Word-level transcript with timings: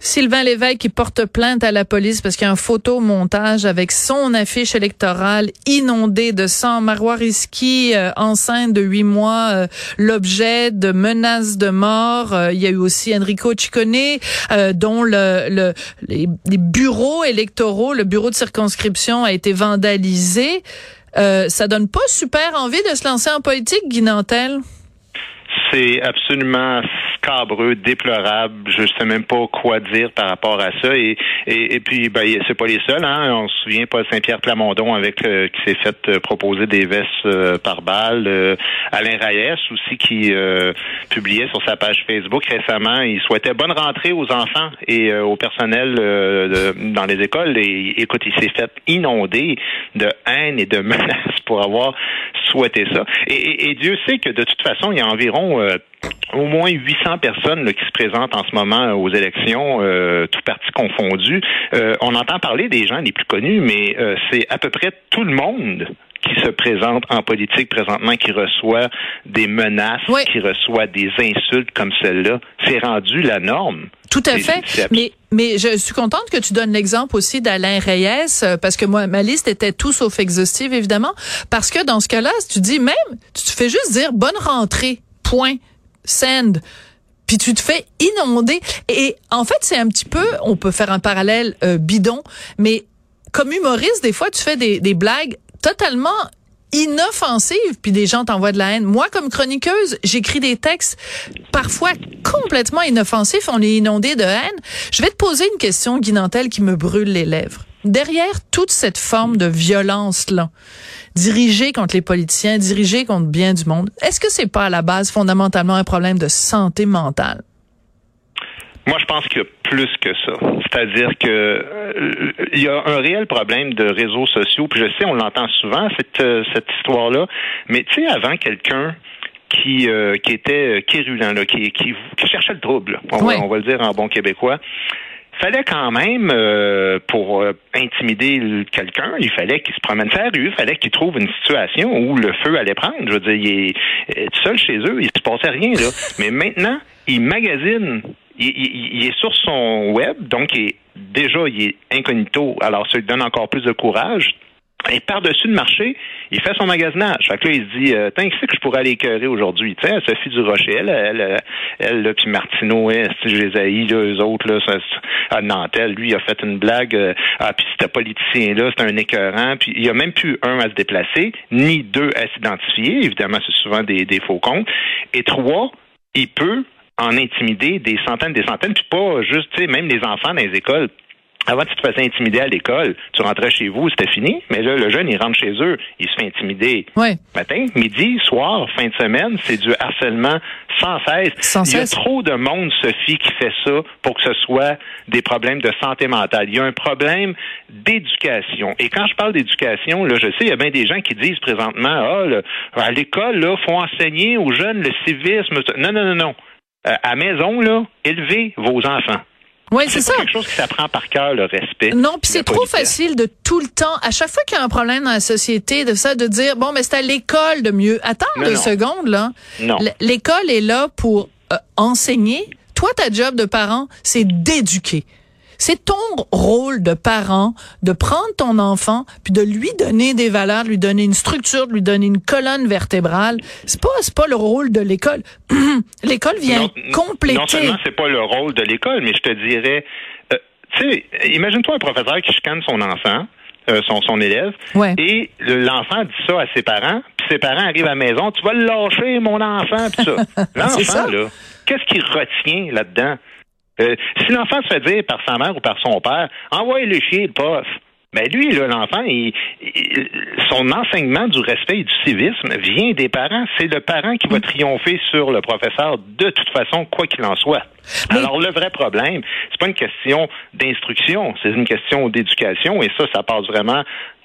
Sylvain 0.00 0.42
Lévesque 0.42 0.78
qui 0.78 0.88
porte 0.88 1.26
plainte 1.26 1.62
à 1.62 1.72
la 1.72 1.84
police 1.84 2.22
parce 2.22 2.36
qu'il 2.36 2.46
y 2.46 2.48
a 2.48 2.52
un 2.52 2.56
photomontage 2.56 3.66
avec 3.66 3.92
son 3.92 4.32
affiche 4.34 4.74
électorale 4.74 5.50
inondée 5.66 6.32
de 6.32 6.46
sang. 6.46 6.80
Marois 6.80 7.16
Risky, 7.16 7.92
euh, 7.94 8.10
enceinte 8.16 8.72
de 8.72 8.80
huit 8.80 9.04
mois, 9.04 9.50
euh, 9.52 9.66
l'objet 9.98 10.70
de 10.70 10.92
menaces 10.92 11.58
de 11.58 11.68
mort. 11.68 12.32
Euh, 12.32 12.52
il 12.52 12.60
y 12.60 12.66
a 12.66 12.70
eu 12.70 12.76
aussi 12.76 13.14
Enrico 13.14 13.52
Ciccone, 13.56 14.18
euh, 14.52 14.72
dont 14.72 15.02
le, 15.02 15.48
le 15.50 15.74
les, 16.08 16.26
bureaux 16.46 17.24
électoraux, 17.24 17.92
le 17.92 18.04
bureau 18.04 18.30
de 18.30 18.34
circonscription 18.34 19.24
a 19.24 19.32
été 19.32 19.52
vandalisé. 19.52 20.62
Euh, 21.16 21.48
ça 21.48 21.68
donne 21.68 21.88
pas 21.88 22.00
super 22.08 22.54
envie 22.54 22.82
de 22.90 22.96
se 22.96 23.04
lancer 23.04 23.30
en 23.30 23.40
politique, 23.40 23.82
Guy? 23.88 24.02
C'est 25.70 26.02
absolument 26.02 26.82
scabreux, 27.16 27.74
déplorable. 27.74 28.70
Je 28.70 28.86
sais 28.98 29.04
même 29.04 29.24
pas 29.24 29.46
quoi 29.46 29.80
dire 29.80 30.10
par 30.12 30.28
rapport 30.28 30.60
à 30.60 30.70
ça. 30.82 30.96
Et, 30.96 31.16
et, 31.46 31.74
et 31.74 31.80
puis, 31.80 32.08
ben, 32.08 32.26
c'est 32.46 32.54
pas 32.54 32.66
les 32.66 32.80
seuls. 32.86 33.04
Hein. 33.04 33.34
On 33.34 33.48
se 33.48 33.54
souvient 33.62 33.86
Paul 33.86 34.04
Saint-Pierre 34.10 34.40
Plamondon 34.40 34.94
avec 34.94 35.24
euh, 35.26 35.48
qui 35.48 35.60
s'est 35.64 35.78
fait 35.82 36.08
euh, 36.08 36.20
proposer 36.20 36.66
des 36.66 36.86
vestes 36.86 37.08
euh, 37.26 37.58
par 37.58 37.82
balle. 37.82 38.56
Alain 38.92 39.18
Reyes 39.20 39.56
aussi 39.70 39.96
qui 39.98 40.32
publiait 41.10 41.48
sur 41.48 41.62
sa 41.64 41.76
page 41.76 42.04
Facebook 42.06 42.44
récemment. 42.46 43.02
Il 43.02 43.20
souhaitait 43.20 43.54
bonne 43.54 43.72
rentrée 43.72 44.12
aux 44.12 44.30
enfants 44.32 44.70
et 44.86 45.12
au 45.14 45.36
personnel 45.36 45.94
dans 46.94 47.04
les 47.04 47.22
écoles. 47.22 47.56
Et 47.58 47.94
écoute, 47.98 48.22
il 48.26 48.32
s'est 48.40 48.50
fait 48.56 48.70
inonder 48.86 49.56
de 49.94 50.08
haine 50.26 50.58
et 50.58 50.66
de 50.66 50.78
menaces 50.80 51.40
pour 51.46 51.64
avoir 51.64 51.94
souhaité 52.50 52.84
ça. 52.92 53.04
Et, 53.26 53.70
et 53.70 53.74
Dieu 53.74 53.96
sait 54.06 54.18
que 54.18 54.30
de 54.30 54.42
toute 54.42 54.62
façon, 54.62 54.92
il 54.92 54.98
y 54.98 55.00
a 55.00 55.06
environ 55.06 55.49
au 56.34 56.46
moins 56.46 56.70
800 56.70 57.18
personnes 57.18 57.64
là, 57.64 57.72
qui 57.72 57.84
se 57.84 57.92
présentent 57.92 58.34
en 58.34 58.44
ce 58.44 58.54
moment 58.54 58.92
aux 58.92 59.08
élections, 59.08 59.78
euh, 59.80 60.26
tout 60.26 60.40
parti 60.44 60.70
confondu. 60.72 61.40
Euh, 61.74 61.94
on 62.00 62.14
entend 62.14 62.38
parler 62.38 62.68
des 62.68 62.86
gens 62.86 62.98
les 62.98 63.12
plus 63.12 63.24
connus, 63.24 63.60
mais 63.60 63.96
euh, 63.98 64.14
c'est 64.30 64.46
à 64.48 64.58
peu 64.58 64.70
près 64.70 64.92
tout 65.10 65.24
le 65.24 65.34
monde 65.34 65.88
qui 66.22 66.38
se 66.42 66.50
présente 66.50 67.04
en 67.08 67.22
politique 67.22 67.70
présentement, 67.70 68.14
qui 68.16 68.30
reçoit 68.30 68.88
des 69.24 69.46
menaces, 69.46 70.02
oui. 70.08 70.22
qui 70.30 70.38
reçoit 70.40 70.86
des 70.86 71.10
insultes 71.18 71.70
comme 71.74 71.90
celle-là. 72.02 72.40
C'est 72.66 72.78
rendu 72.78 73.22
la 73.22 73.38
norme. 73.38 73.88
Tout 74.10 74.22
à 74.26 74.36
fait. 74.36 74.88
Mais, 74.90 75.12
mais 75.32 75.56
je 75.56 75.78
suis 75.78 75.94
contente 75.94 76.24
que 76.30 76.36
tu 76.36 76.52
donnes 76.52 76.72
l'exemple 76.72 77.16
aussi 77.16 77.40
d'Alain 77.40 77.78
Reyes, 77.78 78.58
parce 78.60 78.76
que 78.76 78.84
moi, 78.84 79.06
ma 79.06 79.22
liste 79.22 79.48
était 79.48 79.72
tout 79.72 79.92
sauf 79.92 80.18
exhaustive, 80.18 80.74
évidemment. 80.74 81.14
Parce 81.48 81.70
que 81.70 81.86
dans 81.86 82.00
ce 82.00 82.08
cas-là, 82.08 82.32
tu 82.52 82.60
dis 82.60 82.80
même, 82.80 82.94
tu 83.34 83.44
te 83.44 83.52
fais 83.52 83.70
juste 83.70 83.92
dire 83.92 84.12
bonne 84.12 84.36
rentrée, 84.38 84.98
point 85.30 85.54
send. 86.04 86.60
Puis 87.26 87.38
tu 87.38 87.54
te 87.54 87.60
fais 87.60 87.86
inonder. 88.00 88.60
Et 88.88 89.14
en 89.30 89.44
fait 89.44 89.58
c'est 89.60 89.78
un 89.78 89.86
petit 89.86 90.04
peu 90.04 90.26
on 90.42 90.56
peut 90.56 90.72
faire 90.72 90.90
un 90.90 90.98
parallèle 90.98 91.54
euh, 91.62 91.78
bidon 91.78 92.22
mais 92.58 92.84
comme 93.30 93.52
humoriste 93.52 94.02
des 94.02 94.12
fois 94.12 94.30
tu 94.30 94.42
fais 94.42 94.56
des, 94.56 94.80
des 94.80 94.94
blagues 94.94 95.36
totalement 95.62 96.18
inoffensives 96.72 97.78
puis 97.82 97.92
des 97.92 98.06
gens 98.06 98.24
t'envoient 98.24 98.52
de 98.52 98.58
la 98.58 98.72
haine. 98.72 98.84
Moi 98.84 99.06
comme 99.10 99.28
chroniqueuse, 99.28 99.98
j'écris 100.04 100.40
des 100.40 100.56
textes 100.56 100.98
parfois 101.52 101.92
complètement 102.22 102.82
inoffensifs, 102.82 103.48
on 103.52 103.60
est 103.62 103.76
inondé 103.76 104.16
de 104.16 104.22
haine. 104.22 104.58
Je 104.92 105.02
vais 105.02 105.10
te 105.10 105.16
poser 105.16 105.44
une 105.52 105.58
question 105.58 105.98
Guy 105.98 106.12
Nantel 106.12 106.48
qui 106.48 106.62
me 106.62 106.76
brûle 106.76 107.12
les 107.12 107.24
lèvres. 107.24 107.64
Derrière 107.84 108.40
toute 108.50 108.70
cette 108.70 108.98
forme 108.98 109.38
de 109.38 109.46
violence 109.46 110.30
là, 110.30 110.50
dirigée 111.16 111.72
contre 111.72 111.94
les 111.94 112.02
politiciens, 112.02 112.58
dirigée 112.58 113.06
contre 113.06 113.26
bien 113.26 113.54
du 113.54 113.64
monde, 113.64 113.90
est-ce 114.02 114.20
que 114.20 114.30
c'est 114.30 114.46
pas 114.46 114.66
à 114.66 114.70
la 114.70 114.82
base 114.82 115.10
fondamentalement 115.10 115.74
un 115.74 115.84
problème 115.84 116.18
de 116.18 116.28
santé 116.28 116.84
mentale? 116.84 117.42
Moi, 118.86 118.98
je 118.98 119.04
pense 119.04 119.26
qu'il 119.28 119.38
y 119.38 119.44
a 119.44 119.48
plus 119.62 119.90
que 120.00 120.14
ça. 120.24 120.32
C'est-à-dire 120.62 121.10
que 121.18 121.28
euh, 121.28 122.32
il 122.52 122.62
y 122.62 122.68
a 122.68 122.82
un 122.86 122.96
réel 122.96 123.26
problème 123.26 123.74
de 123.74 123.84
réseaux 123.84 124.26
sociaux. 124.26 124.68
Puis 124.68 124.80
je 124.80 124.86
sais, 124.98 125.04
on 125.06 125.14
l'entend 125.14 125.48
souvent 125.60 125.88
cette 125.96 126.20
euh, 126.20 126.44
cette 126.54 126.66
histoire-là. 126.78 127.26
Mais 127.68 127.84
tu 127.84 128.02
sais, 128.02 128.08
avant 128.08 128.36
quelqu'un 128.36 128.96
qui 129.48 129.88
euh, 129.88 130.16
qui 130.16 130.32
était 130.32 130.82
quérulent, 130.86 131.32
là, 131.34 131.44
qui, 131.44 131.70
qui, 131.72 131.94
qui 132.16 132.26
cherchait 132.26 132.54
le 132.54 132.60
trouble, 132.60 133.00
on, 133.12 133.18
oui. 133.18 133.36
va, 133.36 133.44
on 133.44 133.48
va 133.48 133.58
le 133.58 133.64
dire 133.64 133.80
en 133.80 133.92
bon 133.92 134.08
québécois 134.08 134.58
fallait 135.40 135.64
quand 135.64 135.90
même, 135.90 136.30
pour 137.06 137.42
intimider 137.72 138.66
quelqu'un, 138.70 139.14
il 139.18 139.30
fallait 139.30 139.60
qu'il 139.60 139.74
se 139.74 139.80
promène 139.80 140.10
sa 140.10 140.24
rue, 140.24 140.48
il 140.48 140.52
fallait 140.52 140.76
qu'il 140.76 140.90
trouve 140.90 141.16
une 141.18 141.30
situation 141.40 141.96
où 141.96 142.14
le 142.14 142.34
feu 142.44 142.58
allait 142.58 142.74
prendre. 142.74 142.98
Je 143.06 143.12
veux 143.14 143.20
dire, 143.20 143.32
il 143.32 143.74
est 144.14 144.34
seul 144.44 144.58
chez 144.58 144.76
eux, 144.76 144.98
il 145.00 145.06
se 145.06 145.22
passait 145.22 145.48
rien 145.48 145.72
là. 145.72 145.88
Mais 146.18 146.30
maintenant, 146.30 146.78
il 147.06 147.22
magasine. 147.22 148.02
Il, 148.40 149.06
est 149.06 149.18
sur 149.18 149.34
son 149.34 149.92
web, 149.92 150.16
donc 150.26 150.56
il 150.56 150.68
est, 150.68 150.76
déjà 150.96 151.40
il 151.46 151.62
est 151.62 151.76
incognito. 151.92 152.56
Alors 152.62 152.86
ça 152.90 152.98
lui 152.98 153.04
donne 153.04 153.22
encore 153.22 153.48
plus 153.48 153.62
de 153.62 153.72
courage. 153.72 154.34
Et 154.90 155.00
par-dessus 155.00 155.48
le 155.48 155.54
marché, 155.54 155.94
il 156.30 156.40
fait 156.40 156.54
son 156.58 156.64
magasinage. 156.66 157.26
Fait 157.28 157.36
que 157.36 157.48
là, 157.48 157.54
il 157.54 157.60
se 157.70 157.78
dit, 157.78 157.94
euh, 157.94 158.10
tiens, 158.16 158.30
qui 158.30 158.36
c'est 158.40 158.46
que 158.46 158.56
je 158.56 158.60
pourrais 158.60 158.80
aller 158.80 158.92
écœurer 158.92 159.26
aujourd'hui? 159.26 159.76
Tu 159.76 159.86
sais, 159.86 159.94
Sophie 160.06 160.30
Durocher, 160.30 160.74
elle, 160.78 160.88
elle, 160.88 161.36
elle, 161.78 162.14
puis 162.14 162.30
Martineau, 162.30 162.88
hein, 162.88 163.08
si 163.20 163.28
je 163.28 163.42
les 163.42 163.60
haïs, 163.60 163.92
eux 163.92 164.18
autres, 164.22 164.48
là, 164.48 164.58
ça, 164.66 164.78
à 165.36 165.42
Nantel, 165.42 165.92
lui, 165.92 166.08
il 166.08 166.14
a 166.14 166.20
fait 166.20 166.42
une 166.42 166.58
blague, 166.58 166.94
euh, 166.94 167.12
ah, 167.40 167.52
puis 167.52 167.66
c'était 167.72 167.92
politicien-là, 167.92 168.70
c'était 168.70 168.90
un 168.90 168.96
écœurant, 168.96 169.56
puis 169.58 169.72
il 169.76 169.84
y 169.84 169.90
a 169.90 169.92
même 169.92 170.12
plus 170.12 170.38
un 170.42 170.58
à 170.58 170.62
se 170.70 170.74
déplacer, 170.74 171.32
ni 171.50 171.82
deux 171.82 172.10
à 172.16 172.26
s'identifier, 172.32 173.04
évidemment, 173.04 173.38
c'est 173.44 173.54
souvent 173.62 173.82
des 173.82 174.20
faux 174.26 174.38
comptes, 174.38 174.66
et 175.12 175.24
trois, 175.24 175.70
il 176.14 176.28
peut 176.28 176.64
en 177.00 177.16
intimider 177.16 177.78
des 177.78 177.98
centaines, 178.06 178.32
des 178.32 178.44
centaines, 178.44 178.74
puis 178.74 178.86
pas 178.90 179.22
juste, 179.22 179.48
tu 179.52 179.62
sais, 179.62 179.66
même 179.66 179.88
les 179.88 180.00
enfants 180.04 180.34
dans 180.34 180.42
les 180.42 180.56
écoles, 180.56 180.88
avant, 181.46 181.64
tu 181.64 181.74
te 181.74 181.86
faisais 181.86 182.04
intimider 182.04 182.40
à 182.40 182.46
l'école. 182.46 182.94
Tu 183.12 183.22
rentrais 183.22 183.50
chez 183.50 183.68
vous, 183.68 183.88
c'était 183.88 184.10
fini. 184.10 184.42
Mais 184.50 184.62
là, 184.62 184.76
le 184.76 184.90
jeune, 184.90 185.08
il 185.08 185.16
rentre 185.16 185.38
chez 185.38 185.52
eux, 185.52 185.78
il 185.98 186.06
se 186.08 186.14
fait 186.14 186.26
intimider. 186.26 186.86
Ouais. 186.96 187.14
Matin, 187.34 187.64
midi, 187.74 188.18
soir, 188.24 188.68
fin 188.76 188.88
de 188.88 188.94
semaine, 188.94 189.36
c'est 189.44 189.58
du 189.58 189.74
harcèlement 189.78 190.38
sans 190.78 191.00
cesse. 191.06 191.32
Sans 191.40 191.64
il 191.64 191.74
y 191.74 191.76
a 191.78 191.86
cesse. 191.86 191.90
trop 191.90 192.22
de 192.22 192.34
monde, 192.34 192.70
Sophie, 192.82 193.16
qui 193.16 193.32
fait 193.38 193.52
ça 193.64 193.80
pour 194.02 194.14
que 194.14 194.22
ce 194.22 194.34
soit 194.44 194.78
des 195.08 195.22
problèmes 195.22 195.62
de 195.62 195.72
santé 195.82 196.08
mentale. 196.08 196.48
Il 196.48 196.56
y 196.56 196.60
a 196.60 196.64
un 196.64 196.72
problème 196.72 197.34
d'éducation. 197.70 198.74
Et 198.78 198.90
quand 198.90 199.06
je 199.06 199.14
parle 199.14 199.32
d'éducation, 199.32 200.04
là, 200.04 200.16
je 200.16 200.26
sais, 200.26 200.42
il 200.42 200.48
y 200.48 200.52
a 200.52 200.56
bien 200.56 200.70
des 200.70 200.86
gens 200.86 201.00
qui 201.00 201.14
disent 201.14 201.40
présentement, 201.40 202.42
ah, 202.74 202.80
à 202.82 202.90
l'école, 202.90 203.40
là, 203.40 203.56
faut 203.66 203.76
enseigner 203.76 204.36
aux 204.36 204.52
jeunes 204.52 204.82
le 204.82 204.90
civisme. 205.06 205.62
Non, 205.78 205.92
non, 205.92 206.04
non, 206.04 206.14
non. 206.14 206.34
Euh, 206.86 206.94
à 207.02 207.14
maison, 207.14 207.60
là, 207.60 207.82
élevez 208.04 208.54
vos 208.56 208.78
enfants. 208.86 209.20
Oui, 209.72 209.84
c'est 209.88 210.00
ça. 210.00 210.14
quelque 210.16 210.32
chose 210.32 210.46
qui 210.46 210.54
s'apprend 210.54 210.88
par 210.88 211.08
cœur, 211.08 211.34
le 211.34 211.44
respect. 211.44 211.90
Non, 211.90 212.18
puis 212.20 212.32
c'est 212.32 212.42
trop 212.42 212.66
facile 212.66 213.14
de 213.14 213.28
tout 213.44 213.60
le 213.60 213.68
temps, 213.68 213.94
à 214.02 214.10
chaque 214.10 214.30
fois 214.30 214.42
qu'il 214.44 214.58
y 214.58 214.60
a 214.60 214.64
un 214.64 214.68
problème 214.68 215.04
dans 215.04 215.12
la 215.12 215.20
société, 215.20 215.84
de 215.84 215.94
ça, 215.94 216.16
de 216.16 216.26
dire, 216.26 216.56
bon, 216.56 216.72
mais 216.72 216.82
c'est 216.82 216.96
à 216.96 217.02
l'école 217.02 217.62
de 217.62 217.70
mieux. 217.70 218.00
Attends 218.02 218.26
non, 218.36 218.44
deux 218.46 218.54
non. 218.54 218.60
secondes, 218.60 219.06
là. 219.06 219.30
Non. 219.60 219.78
L'école 220.00 220.50
est 220.50 220.60
là 220.60 220.88
pour 220.96 221.28
euh, 221.52 221.56
enseigner. 221.76 222.48
Toi, 222.74 222.88
ta 222.96 223.10
job 223.10 223.36
de 223.36 223.44
parent, 223.44 223.88
c'est 224.02 224.24
d'éduquer. 224.24 225.04
C'est 225.60 225.84
ton 225.84 226.24
rôle 226.32 226.82
de 226.82 226.94
parent 226.94 227.52
de 227.82 227.92
prendre 227.92 228.34
ton 228.38 228.58
enfant 228.58 229.04
puis 229.22 229.32
de 229.32 229.42
lui 229.42 229.68
donner 229.78 230.14
des 230.14 230.30
valeurs, 230.30 230.64
de 230.64 230.70
lui 230.70 230.78
donner 230.78 231.04
une 231.04 231.12
structure, 231.12 231.66
de 231.66 231.74
lui 231.74 231.82
donner 231.82 232.06
une 232.06 232.20
colonne 232.20 232.66
vertébrale. 232.66 233.36
C'est 233.66 233.80
pas 233.80 233.90
c'est 234.00 234.14
pas 234.14 234.26
le 234.26 234.36
rôle 234.36 234.72
de 234.72 234.80
l'école. 234.80 235.22
l'école 236.02 236.38
vient 236.38 236.60
non, 236.60 236.70
compléter. 236.92 237.38
Non 237.38 237.46
seulement 237.46 237.76
c'est 237.84 237.94
pas 237.94 238.08
le 238.08 238.22
rôle 238.22 238.54
de 238.54 238.62
l'école, 238.62 239.02
mais 239.02 239.12
je 239.12 239.20
te 239.20 239.48
dirais, 239.48 239.84
euh, 240.32 240.38
tu 240.78 240.90
sais, 240.90 241.04
imagine-toi 241.34 241.74
un 241.74 241.78
professeur 241.78 242.16
qui 242.22 242.32
chicane 242.32 242.62
son 242.66 242.80
enfant. 242.80 243.26
Euh, 243.68 243.82
son, 243.86 244.00
son 244.00 244.18
élève 244.22 244.54
ouais. 244.74 244.94
et 244.96 245.30
l'enfant 245.40 246.02
dit 246.04 246.26
ça 246.26 246.40
à 246.40 246.46
ses 246.56 246.62
parents 246.62 247.02
puis 247.18 247.26
ses 247.30 247.38
parents 247.38 247.66
arrivent 247.68 247.84
à 247.84 247.90
la 247.90 247.94
maison 247.94 248.32
tu 248.32 248.42
vas 248.42 248.54
le 248.54 248.64
lâcher 248.64 249.20
mon 249.20 249.38
enfant 249.38 249.90
puis 249.94 250.06
ça 250.06 250.46
l'enfant 250.56 251.10
là 251.10 251.26
qu'est-ce 251.66 251.84
qu'il 251.84 252.02
retient 252.02 252.72
là-dedans? 252.72 253.16
Euh, 253.80 253.96
si 254.18 254.32
l'enfant 254.32 254.60
se 254.62 254.74
fait 254.74 254.80
dire 254.80 255.02
par 255.06 255.20
sa 255.26 255.38
mère 255.38 255.56
ou 255.56 255.60
par 255.60 255.78
son 255.80 256.00
père, 256.00 256.28
envoyez-le 256.50 257.00
chier 257.00 257.26
le 257.26 257.32
prof. 257.32 257.66
Mais 258.12 258.28
ben 258.28 258.40
lui, 258.40 258.50
l'enfant, 258.50 259.02
il, 259.06 259.32
il, 259.62 260.08
son 260.50 260.68
enseignement 260.72 261.28
du 261.28 261.38
respect 261.38 261.78
et 261.78 261.84
du 261.84 261.94
civisme 262.04 262.58
vient 262.58 262.90
des 262.90 263.08
parents. 263.08 263.44
C'est 263.56 263.72
le 263.72 263.80
parent 263.80 264.16
qui 264.16 264.26
va 264.26 264.40
triompher 264.40 265.00
sur 265.12 265.30
le 265.30 265.40
professeur 265.40 265.96
de 265.98 266.30
toute 266.30 266.50
façon, 266.50 266.86
quoi 266.86 267.06
qu'il 267.06 267.24
en 267.24 267.36
soit. 267.36 267.62
Mais... 268.10 268.18
Alors 268.18 268.40
le 268.40 268.50
vrai 268.50 268.70
problème, 268.70 269.22
c'est 269.50 269.60
pas 269.60 269.68
une 269.68 269.74
question 269.74 270.28
d'instruction, 270.54 271.34
c'est 271.40 271.50
une 271.50 271.64
question 271.64 272.08
d'éducation, 272.08 272.82
et 272.82 272.88
ça, 272.98 273.06
ça 273.14 273.22
passe 273.22 273.46
vraiment 273.46 273.84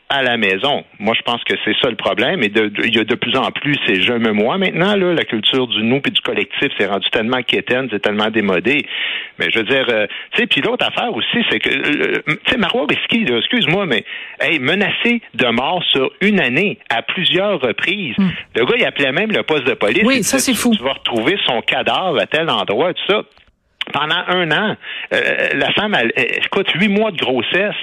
à 0.10 0.22
la 0.22 0.38
maison. 0.38 0.84
Moi, 1.00 1.16
je 1.18 1.22
pense 1.24 1.44
que 1.44 1.56
c'est 1.66 1.76
ça 1.82 1.90
le 1.90 1.96
problème. 1.96 2.44
Et 2.44 2.50
de, 2.50 2.72
il 2.84 2.96
y 2.96 3.00
a 3.00 3.04
de 3.04 3.16
plus 3.16 3.36
en 3.36 3.50
plus, 3.52 3.76
c'est 3.88 4.02
je 4.02 4.14
me 4.14 4.32
moi 4.32 4.58
maintenant, 4.58 4.96
là, 4.96 5.14
la 5.14 5.24
culture 5.24 5.68
du 5.68 5.82
nous 5.84 6.02
et 6.06 6.12
du 6.12 6.22
collectif, 6.22 6.70
c'est 6.78 6.86
rendu 6.86 7.10
tellement 7.10 7.42
quétaine, 7.42 7.88
c'est 7.92 8.02
tellement 8.02 8.30
démodé. 8.30 8.86
Mais 9.40 9.48
je 9.52 9.60
veux 9.60 9.66
dire, 9.66 9.86
euh, 9.90 10.06
tu 10.32 10.42
sais, 10.42 10.48
puis 10.48 10.62
l'autre 10.62 10.86
affaire 10.86 11.14
aussi, 11.16 11.44
c'est 11.50 11.60
que, 11.60 11.70
euh, 11.70 12.22
tu 12.28 12.52
sais, 12.52 12.58
Marois 12.58 12.86
Risky, 12.88 13.26
excuse-moi, 13.28 13.86
mais, 13.88 14.06
hey, 14.40 14.60
menacé 14.60 15.22
de 15.34 15.48
mort 15.48 15.84
sur 15.92 16.12
une 16.22 16.40
année 16.40 16.78
à 16.90 17.02
plusieurs 17.02 17.60
reprises. 17.60 18.16
Hmm. 18.18 18.30
Le 18.56 18.66
gars, 18.66 18.76
il 18.78 18.86
appelait 18.86 19.12
même 19.12 19.32
le 19.32 19.44
poste 19.44 19.66
de 19.66 19.74
police. 19.74 20.04
Oui, 20.06 20.24
ça, 20.24 20.38
c'est 20.38 20.54
fou. 20.54 20.76
Tu 20.76 20.84
vas 20.84 20.94
retrouver 20.94 21.38
son 21.46 21.62
cadavre 21.62 22.20
à 22.20 22.28
tel 22.28 22.50
endroit, 22.50 22.94
tout 22.94 23.04
ça. 23.08 23.24
Pendant 23.92 24.24
un 24.28 24.52
an, 24.52 24.76
euh, 25.14 25.50
la 25.54 25.72
femme, 25.74 25.96
elle, 26.00 26.12
écoute, 26.16 26.70
huit 26.76 26.90
mois 26.90 27.12
de 27.12 27.18
grossesse. 27.18 27.76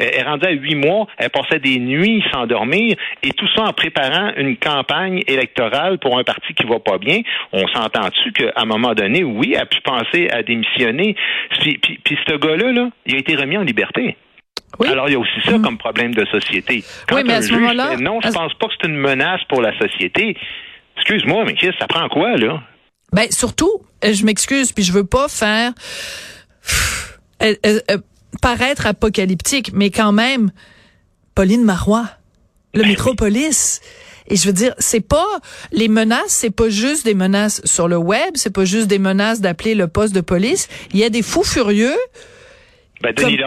Elle 0.00 0.20
est 0.20 0.22
rendue 0.22 0.46
à 0.46 0.50
huit 0.50 0.74
mois, 0.74 1.06
elle 1.18 1.30
passait 1.30 1.58
des 1.58 1.78
nuits 1.78 2.24
sans 2.32 2.46
dormir, 2.46 2.96
et 3.22 3.30
tout 3.30 3.46
ça 3.54 3.64
en 3.64 3.72
préparant 3.72 4.32
une 4.36 4.56
campagne 4.56 5.22
électorale 5.26 5.98
pour 5.98 6.18
un 6.18 6.24
parti 6.24 6.54
qui 6.54 6.66
va 6.66 6.78
pas 6.78 6.98
bien. 6.98 7.20
On 7.52 7.66
s'entend-tu 7.68 8.32
qu'à 8.32 8.52
un 8.56 8.64
moment 8.64 8.94
donné, 8.94 9.22
oui, 9.24 9.52
elle 9.54 9.62
a 9.62 9.66
pu 9.66 9.80
penser 9.82 10.28
à 10.30 10.42
démissionner. 10.42 11.16
Puis, 11.60 11.78
puis, 11.78 12.18
ce 12.26 12.36
gars-là, 12.36 12.72
là, 12.72 12.88
il 13.06 13.14
a 13.14 13.18
été 13.18 13.36
remis 13.36 13.58
en 13.58 13.62
liberté. 13.62 14.16
Alors, 14.86 15.08
il 15.08 15.12
y 15.12 15.16
a 15.16 15.18
aussi 15.18 15.40
ça 15.44 15.58
mm. 15.58 15.62
comme 15.62 15.78
problème 15.78 16.14
de 16.14 16.24
société. 16.26 16.82
oui, 17.12 17.22
mais 17.26 17.34
à 17.34 17.42
ce 17.42 17.52
moment-là. 17.52 17.96
Non, 17.96 18.20
je 18.22 18.30
pense 18.30 18.54
pas 18.54 18.66
que 18.68 18.72
c'est 18.80 18.88
une 18.88 18.96
menace 18.96 19.40
pour 19.48 19.60
la 19.60 19.76
société. 19.78 20.36
Excuse-moi, 20.96 21.44
mais 21.44 21.54
ça 21.78 21.86
prend 21.86 22.08
quoi, 22.08 22.36
là? 22.36 22.62
Ben, 23.12 23.30
surtout, 23.30 23.82
euh, 24.04 24.12
je 24.12 24.24
m'excuse, 24.24 24.72
puis 24.72 24.84
je 24.84 24.92
veux 24.92 25.06
pas 25.06 25.28
faire. 25.28 25.72
Paraître 28.42 28.86
apocalyptique, 28.86 29.72
mais 29.72 29.90
quand 29.90 30.12
même, 30.12 30.52
Pauline 31.34 31.64
Marois, 31.64 32.08
le 32.74 32.82
ben 32.82 32.88
métropolis. 32.88 33.80
Et 34.28 34.36
je 34.36 34.46
veux 34.46 34.52
dire, 34.52 34.74
c'est 34.78 35.00
pas 35.00 35.26
les 35.72 35.88
menaces, 35.88 36.28
c'est 36.28 36.50
pas 36.50 36.68
juste 36.68 37.04
des 37.04 37.14
menaces 37.14 37.60
sur 37.64 37.88
le 37.88 37.96
web, 37.96 38.32
c'est 38.34 38.54
pas 38.54 38.64
juste 38.64 38.86
des 38.86 39.00
menaces 39.00 39.40
d'appeler 39.40 39.74
le 39.74 39.88
poste 39.88 40.14
de 40.14 40.20
police. 40.20 40.68
Il 40.92 41.00
y 41.00 41.04
a 41.04 41.10
des 41.10 41.22
fous 41.22 41.42
furieux. 41.42 41.96
Ben, 43.02 43.12
Denis 43.12 43.38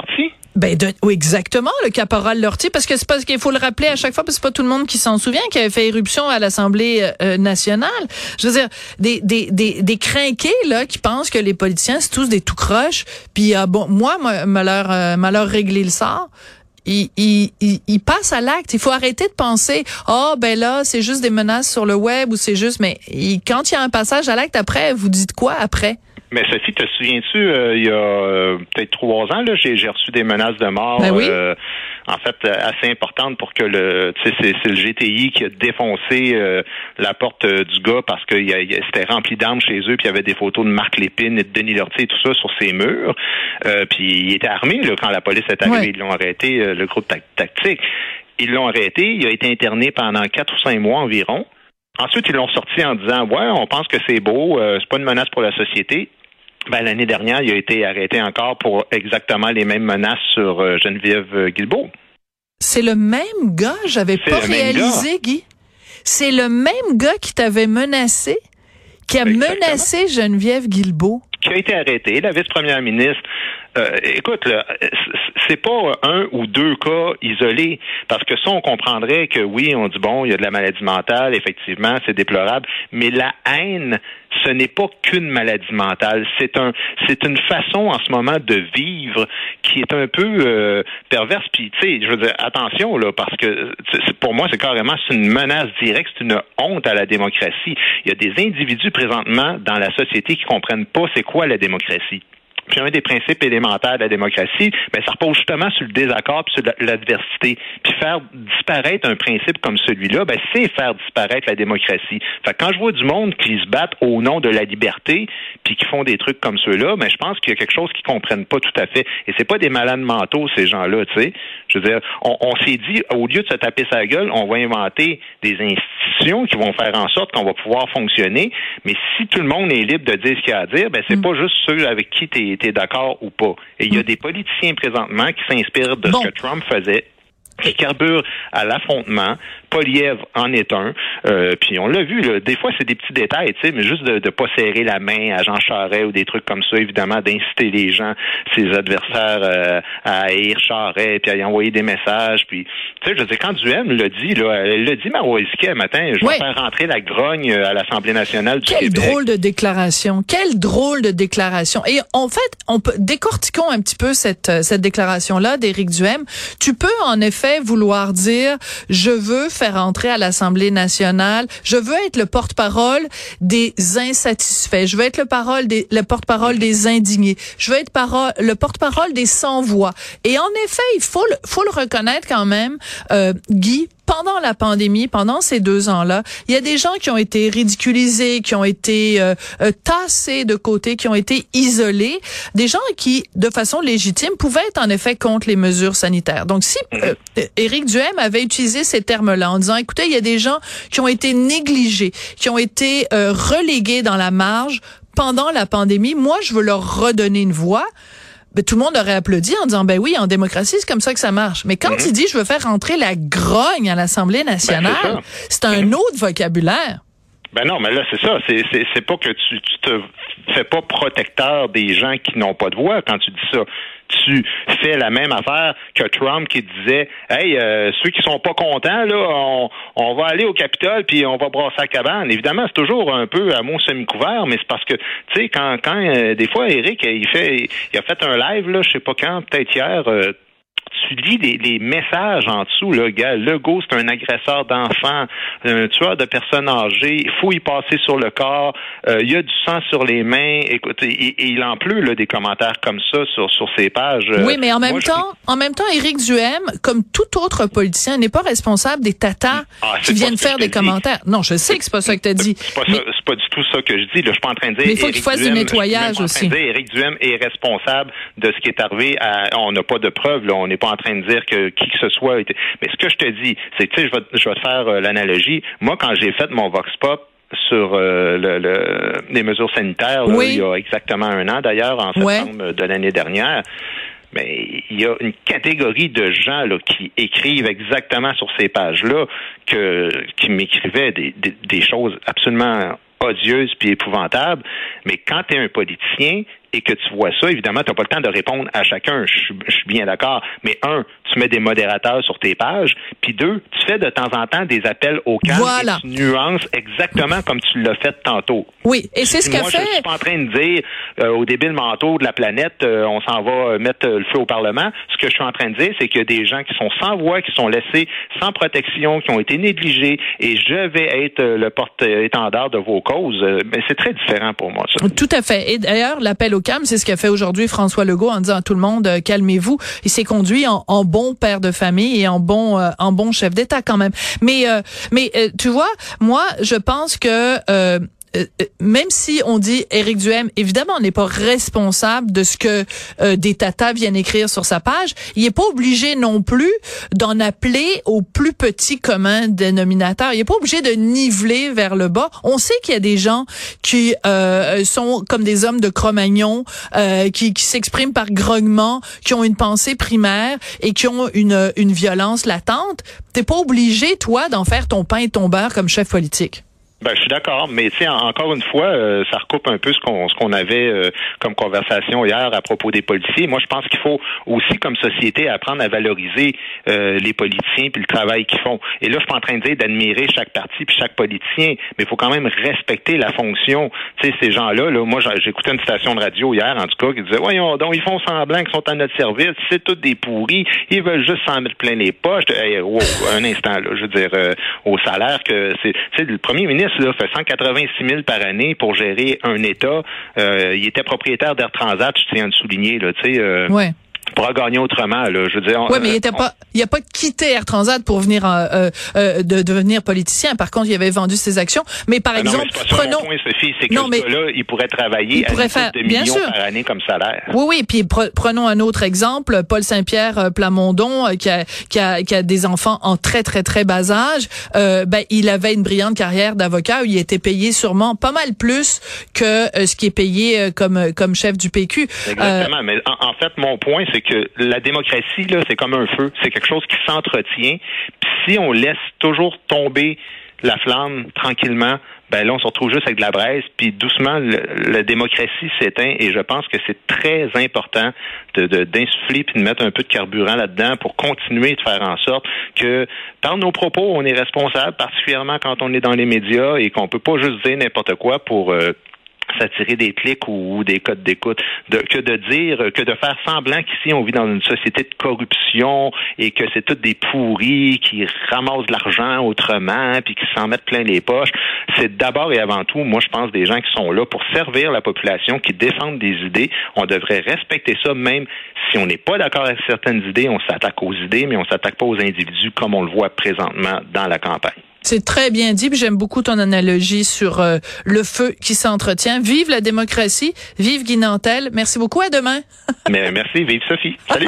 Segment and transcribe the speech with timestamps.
[0.56, 3.96] ben oui, exactement, le caporal Lortie, parce que c'est parce qu'il faut le rappeler à
[3.96, 5.88] chaque fois, parce que c'est pas tout le monde qui s'en souvient, qui avait fait
[5.88, 7.90] éruption à l'Assemblée euh, euh, nationale.
[8.40, 8.70] Je veux dire,
[9.00, 12.56] des des des des crinqués là qui pensent que les politiciens c'est tous des tout
[12.56, 13.06] croches.
[13.34, 16.30] Puis ah, bon, moi, malheur euh, malheur régler le sort.
[16.86, 17.52] Il, il,
[18.32, 18.74] à l'acte.
[18.74, 22.34] Il faut arrêter de penser, oh ben là, c'est juste des menaces sur le web
[22.34, 23.00] ou c'est juste, mais
[23.48, 25.98] quand il y a un passage à l'acte après, vous dites quoi après?
[26.34, 30.10] Mais Sophie, te souviens-tu, euh, il y a euh, peut-être trois ans, là, j'ai, reçu
[30.10, 31.00] des menaces de mort.
[31.00, 31.54] Ben euh,
[32.08, 36.36] en fait, assez importantes pour que le, c'est, c'est le GTI qui a défoncé
[36.98, 40.24] la porte du gars parce que c'était rempli d'armes chez eux, puis il y avait
[40.24, 43.16] des photos de Marc Lépine et de Denis Lortier et tout ça sur ses murs.
[43.90, 45.92] puis il était armé là, quand la police est arrivée.
[45.94, 47.80] Ils l'ont arrêté, le groupe tactique.
[48.40, 49.14] Ils l'ont arrêté.
[49.14, 51.46] Il a été interné pendant quatre ou cinq mois environ.
[52.00, 55.04] Ensuite, ils l'ont sorti en disant Ouais, on pense que c'est beau, c'est pas une
[55.04, 56.10] menace pour la société.
[56.70, 60.78] Ben, l'année dernière, il a été arrêté encore pour exactement les mêmes menaces sur euh,
[60.82, 61.90] Geneviève Guilbeault.
[62.60, 65.44] C'est le même gars, j'avais pas réalisé, Guy.
[66.06, 68.38] C'est le même gars qui t'avait menacé,
[69.08, 71.22] qui a menacé Geneviève Guilbeault.
[71.42, 73.22] Qui a été arrêté, la vice-première ministre
[73.78, 74.48] euh, écoute,
[75.48, 79.88] c'est pas un ou deux cas isolés, parce que ça, on comprendrait que oui, on
[79.88, 84.00] dit bon, il y a de la maladie mentale, effectivement, c'est déplorable, mais la haine,
[84.44, 86.72] ce n'est pas qu'une maladie mentale, c'est un,
[87.08, 89.28] c'est une façon en ce moment de vivre
[89.64, 91.46] qui est un peu euh, perverse.
[91.52, 93.74] Puis, tu sais, je veux dire, attention là, parce que
[94.20, 97.76] pour moi, c'est carrément c'est une menace directe, c'est une honte à la démocratie.
[98.06, 101.58] Il y a des individus présentement dans la société qui comprennent pas c'est quoi la
[101.58, 102.22] démocratie.
[102.68, 106.44] Puis un des principes élémentaires de la démocratie, ben, ça repose justement sur le désaccord
[106.46, 107.58] puis sur l'adversité.
[107.84, 112.20] Puis faire disparaître un principe comme celui-là, ben, c'est faire disparaître la démocratie.
[112.46, 115.28] Fait quand je vois du monde qui se battent au nom de la liberté,
[115.64, 117.92] puis qui font des trucs comme ceux-là, ben, je pense qu'il y a quelque chose
[117.94, 119.06] qu'ils comprennent pas tout à fait.
[119.28, 121.34] Et c'est pas des malades mentaux, ces gens-là, tu sais.
[121.68, 124.48] Je veux dire, on, on s'est dit, au lieu de se taper sa gueule, on
[124.48, 128.52] va inventer des institutions qui vont faire en sorte qu'on va pouvoir fonctionner.
[128.86, 131.04] Mais si tout le monde est libre de dire ce qu'il a à dire, ben,
[131.08, 131.22] c'est mm.
[131.22, 133.56] pas juste ceux avec qui tu es d'accord ou pas.
[133.80, 134.04] Et il y a mm.
[134.04, 137.06] des politiciens présentement qui s'inspirent de ce que Trump faisait
[137.62, 139.38] qui carbure à l'affrontement.
[139.74, 140.94] Poliev en est un.
[141.26, 143.84] Euh, puis on l'a vu, là, des fois c'est des petits détails, tu sais, mais
[143.84, 146.78] juste de ne pas serrer la main à Jean Charest ou des trucs comme ça,
[146.78, 148.14] évidemment, d'inciter les gens,
[148.56, 152.46] ses adversaires, euh, à haïr Charest, puis à y envoyer des messages.
[152.48, 152.66] Puis,
[153.02, 156.12] tu sais, je veux quand Duhem l'a dit, là, elle l'a dit, Maroiski, un matin,
[156.14, 160.24] je vais faire rentrer la grogne euh, à l'Assemblée nationale du Quelle drôle de déclaration.
[160.28, 161.84] Quelle drôle de déclaration.
[161.86, 166.24] Et en fait, on peut décortiquons un petit peu cette, cette déclaration-là d'Éric Duhem.
[166.60, 168.58] Tu peux, en effet, vouloir dire
[168.90, 173.08] je veux faire entrer à l'Assemblée nationale, je veux être le porte-parole
[173.42, 178.34] des insatisfaits, je veux être le parole le porte-parole des indignés, je veux être parole,
[178.40, 179.94] le porte-parole des sans-voix.
[180.24, 182.78] Et en effet, il faut le, faut le reconnaître quand même,
[183.12, 187.10] euh, Guy, pendant la pandémie, pendant ces deux ans-là, il y a des gens qui
[187.10, 192.20] ont été ridiculisés, qui ont été euh, euh, tassés de côté, qui ont été isolés,
[192.56, 196.46] des gens qui, de façon légitime, pouvaient être en effet contre les mesures sanitaires.
[196.46, 197.16] Donc, si euh,
[197.58, 200.60] Éric Duhem avait utilisé ces termes-là en disant, écoutez, il y a des gens
[200.92, 204.82] qui ont été négligés, qui ont été relégués dans la marge
[205.16, 207.86] pendant la pandémie, moi, je veux leur redonner une voix
[208.54, 211.14] ben, tout le monde aurait applaudi en disant ben oui, en démocratie, c'est comme ça
[211.14, 211.66] que ça marche.
[211.66, 212.06] Mais quand mhm.
[212.08, 216.18] il dit je veux faire rentrer la grogne à l'Assemblée nationale, ben, c'est un autre
[216.18, 217.04] vocabulaire.
[217.54, 218.40] Ben non, mais là, c'est ça.
[218.48, 220.02] C'est, c'est, c'est pas que tu, tu te
[220.54, 223.60] fais pas protecteur des gens qui n'ont pas de voix quand tu dis ça.
[224.26, 224.44] Tu
[224.82, 229.06] fais la même affaire que Trump qui disait Hey, euh, ceux qui sont pas contents,
[229.06, 232.32] là, on, on va aller au Capitole puis on va brasser la cabane.
[232.32, 235.04] Évidemment, c'est toujours un peu à mon semi-couvert, mais c'est parce que, tu
[235.36, 238.82] sais, quand, quand euh, des fois, Eric, il fait il a fait un live, là,
[238.82, 240.34] je sais pas quand, peut-être hier, euh,
[241.08, 245.26] tu lis les, messages en dessous, là, gars, Legault, c'est un agresseur d'enfants,
[245.66, 248.74] un tueur de personnes âgées, il faut y passer sur le corps,
[249.08, 252.16] euh, il y a du sang sur les mains, écoute, et, il en pleut là,
[252.16, 254.32] des commentaires comme ça sur, sur ces pages.
[254.46, 258.30] Oui, mais en même temps, en même temps, Éric Duhem, comme tout autre politicien, n'est
[258.30, 261.20] pas responsable des tatas ah, qui viennent faire des commentaires.
[261.26, 262.56] Non, je sais que c'est pas ça que tu as dit.
[262.58, 262.84] C'est pas,
[263.26, 264.22] pas, du tout ça que je dis.
[264.22, 264.86] Là, je suis pas en train de dire.
[264.88, 266.50] Mais il faut qu'il fasse du nettoyage aussi.
[266.54, 269.18] Éric Duhem est responsable de ce qui est arrivé.
[269.58, 270.46] on n'a pas de preuves.
[270.46, 272.42] Là, on n'est pas en train de dire que qui que ce soit.
[272.42, 272.56] Était...
[272.82, 275.00] Mais ce que je te dis, c'est que je vais, je vais te faire euh,
[275.00, 275.64] l'analogie.
[275.80, 277.30] Moi, quand j'ai fait mon vox pop
[277.68, 282.72] sur euh, le, les mesures sanitaires, il y a exactement un an d'ailleurs, en septembre
[282.72, 283.62] de l'année dernière.
[284.34, 289.28] Mais il y a une catégorie de gens là, qui écrivent exactement sur ces pages-là
[289.68, 294.64] que qui m'écrivaient des, des, des choses absolument odieuses puis épouvantables.
[295.06, 296.42] Mais quand tu es un politicien,
[296.74, 299.26] et que tu vois ça, évidemment, tu n'as pas le temps de répondre à chacun.
[299.28, 300.42] Je, suis bien d'accord.
[300.64, 302.94] Mais un, tu mets des modérateurs sur tes pages.
[303.22, 305.98] Puis deux, tu fais de temps en temps des appels au calme voilà.
[305.98, 308.66] et tu nuances exactement comme tu l'as fait tantôt.
[308.84, 309.78] Oui, et c'est ce qu'a fait.
[309.78, 310.84] Moi, je suis pas en train de dire
[311.20, 314.46] euh, au débile manteau de la planète, euh, on s'en va mettre le feu au
[314.46, 314.92] Parlement.
[315.12, 316.74] Ce que je suis en train de dire, c'est qu'il y a des gens qui
[316.74, 318.08] sont sans voix, qui sont laissés
[318.42, 323.42] sans protection, qui ont été négligés, et je vais être le porte-étendard de vos causes.
[323.42, 324.86] Mais c'est très différent pour moi.
[324.98, 325.08] Ça.
[325.10, 325.74] Tout à fait.
[325.74, 328.74] Et d'ailleurs, l'appel au c'est ce qu'a fait aujourd'hui François Legault en disant à tout
[328.74, 329.78] le monde euh, calmez-vous.
[330.04, 333.54] Il s'est conduit en, bon père de famille et en bon euh, en bon chef
[333.54, 334.12] d'État quand même.
[334.42, 335.90] Mais euh, mais tu vois,
[336.20, 337.58] moi je pense que
[338.36, 342.86] euh, euh, même si on dit Éric Duhem, évidemment, n'est pas responsable de ce que
[343.22, 345.14] euh, des tatas viennent écrire sur sa page.
[345.36, 346.72] Il est pas obligé non plus
[347.14, 350.34] d'en appeler au plus petit commun dénominateur.
[350.34, 352.30] Il est pas obligé de niveler vers le bas.
[352.44, 353.46] On sait qu'il y a des gens
[353.82, 354.16] qui
[354.86, 356.66] sont comme des hommes de Cro-Magnon,
[357.34, 361.92] qui, qui s'expriment par grognement, qui ont une pensée primaire et qui ont une, une
[361.92, 363.02] violence latente.
[363.34, 366.64] T'es pas obligé, toi, d'en faire ton pain et ton beurre comme chef politique.
[367.04, 369.92] Ben, je suis d'accord, mais tu sais, encore une fois, euh, ça recoupe un peu
[369.92, 373.46] ce qu'on ce qu'on avait euh, comme conversation hier à propos des policiers.
[373.46, 376.56] Moi, je pense qu'il faut aussi, comme société, apprendre à valoriser
[376.88, 378.80] euh, les politiciens puis le travail qu'ils font.
[379.02, 381.76] Et là, je suis pas en train de dire d'admirer chaque parti puis chaque politicien,
[381.98, 383.92] mais il faut quand même respecter la fonction.
[384.22, 387.14] Tu sais, ces gens-là, là, moi, j'écoutais une station de radio hier, en tout cas,
[387.14, 390.16] qui disait, voyons donc, ils font semblant qu'ils sont à notre service, c'est tous des
[390.16, 392.46] pourris, ils veulent juste s'en mettre plein les poches.
[392.50, 394.30] un instant, là, je veux dire,
[394.86, 399.40] au salaire que c'est, le premier ministre là, fait 186 000 par année pour gérer
[399.44, 400.02] un État.
[400.38, 403.00] Euh, il était propriétaire d'Air Transat, je tiens à le souligner.
[403.00, 403.68] Là, euh,
[404.32, 405.24] pourra gagner autrement.
[405.24, 405.48] Là.
[405.50, 408.20] Je veux dire, oui, mais il était pas, il a pas quitté Air Transat pour
[408.20, 410.56] venir euh, euh, euh, de devenir politicien.
[410.56, 411.84] Par contre, il avait vendu ses actions.
[412.08, 413.20] Mais par exemple, non, mais prenons.
[413.20, 416.02] Point, Sophie, c'est que non, mais là, il pourrait travailler il pourrait à faire, de
[416.02, 417.44] millions par année comme salaire.
[417.54, 417.84] Oui, oui.
[417.88, 422.66] Puis prenons un autre exemple, Paul Saint-Pierre Plamondon, qui a, qui a qui a des
[422.66, 424.48] enfants en très très très bas âge.
[424.74, 429.02] ben, il avait une brillante carrière d'avocat où il était payé sûrement pas mal plus
[429.34, 432.04] que ce qui est payé comme comme chef du PQ.
[432.04, 432.84] Exactement.
[432.84, 436.32] mais en, en fait, mon point, c'est que la démocratie, là, c'est comme un feu.
[436.42, 437.78] C'est quelque chose qui s'entretient.
[438.20, 440.18] Puis si on laisse toujours tomber
[440.62, 442.00] la flamme tranquillement,
[442.32, 446.16] ben là, on se retrouve juste avec de la braise, puis doucement, la démocratie s'éteint,
[446.18, 448.12] et je pense que c'est très important
[448.56, 452.46] d'insuffler puis de mettre un peu de carburant là-dedans pour continuer de faire en sorte
[452.76, 453.06] que,
[453.42, 457.08] par nos propos, on est responsable, particulièrement quand on est dans les médias, et qu'on
[457.08, 458.94] peut pas juste dire n'importe quoi pour euh,
[459.60, 464.14] s'attirer des clics ou, des codes d'écoute, que de dire, que de faire semblant qu'ici
[464.14, 468.86] on vit dans une société de corruption et que c'est toutes des pourris qui ramassent
[468.88, 471.52] de l'argent autrement puis qui s'en mettent plein les poches.
[471.98, 474.92] C'est d'abord et avant tout, moi je pense, des gens qui sont là pour servir
[474.92, 476.70] la population, qui défendent des idées.
[476.96, 478.46] On devrait respecter ça même
[478.92, 481.96] si on n'est pas d'accord avec certaines idées, on s'attaque aux idées, mais on s'attaque
[481.96, 484.82] pas aux individus comme on le voit présentement dans la campagne.
[485.04, 485.90] C'est très bien dit.
[485.94, 489.40] J'aime beaucoup ton analogie sur euh, le feu qui s'entretient.
[489.42, 490.54] Vive la démocratie.
[490.80, 491.70] Vive Guy Nantel.
[491.74, 492.22] Merci beaucoup.
[492.22, 492.62] À demain.
[493.10, 493.64] Mais merci.
[493.64, 494.16] Vive Sophie.
[494.30, 494.48] Salut.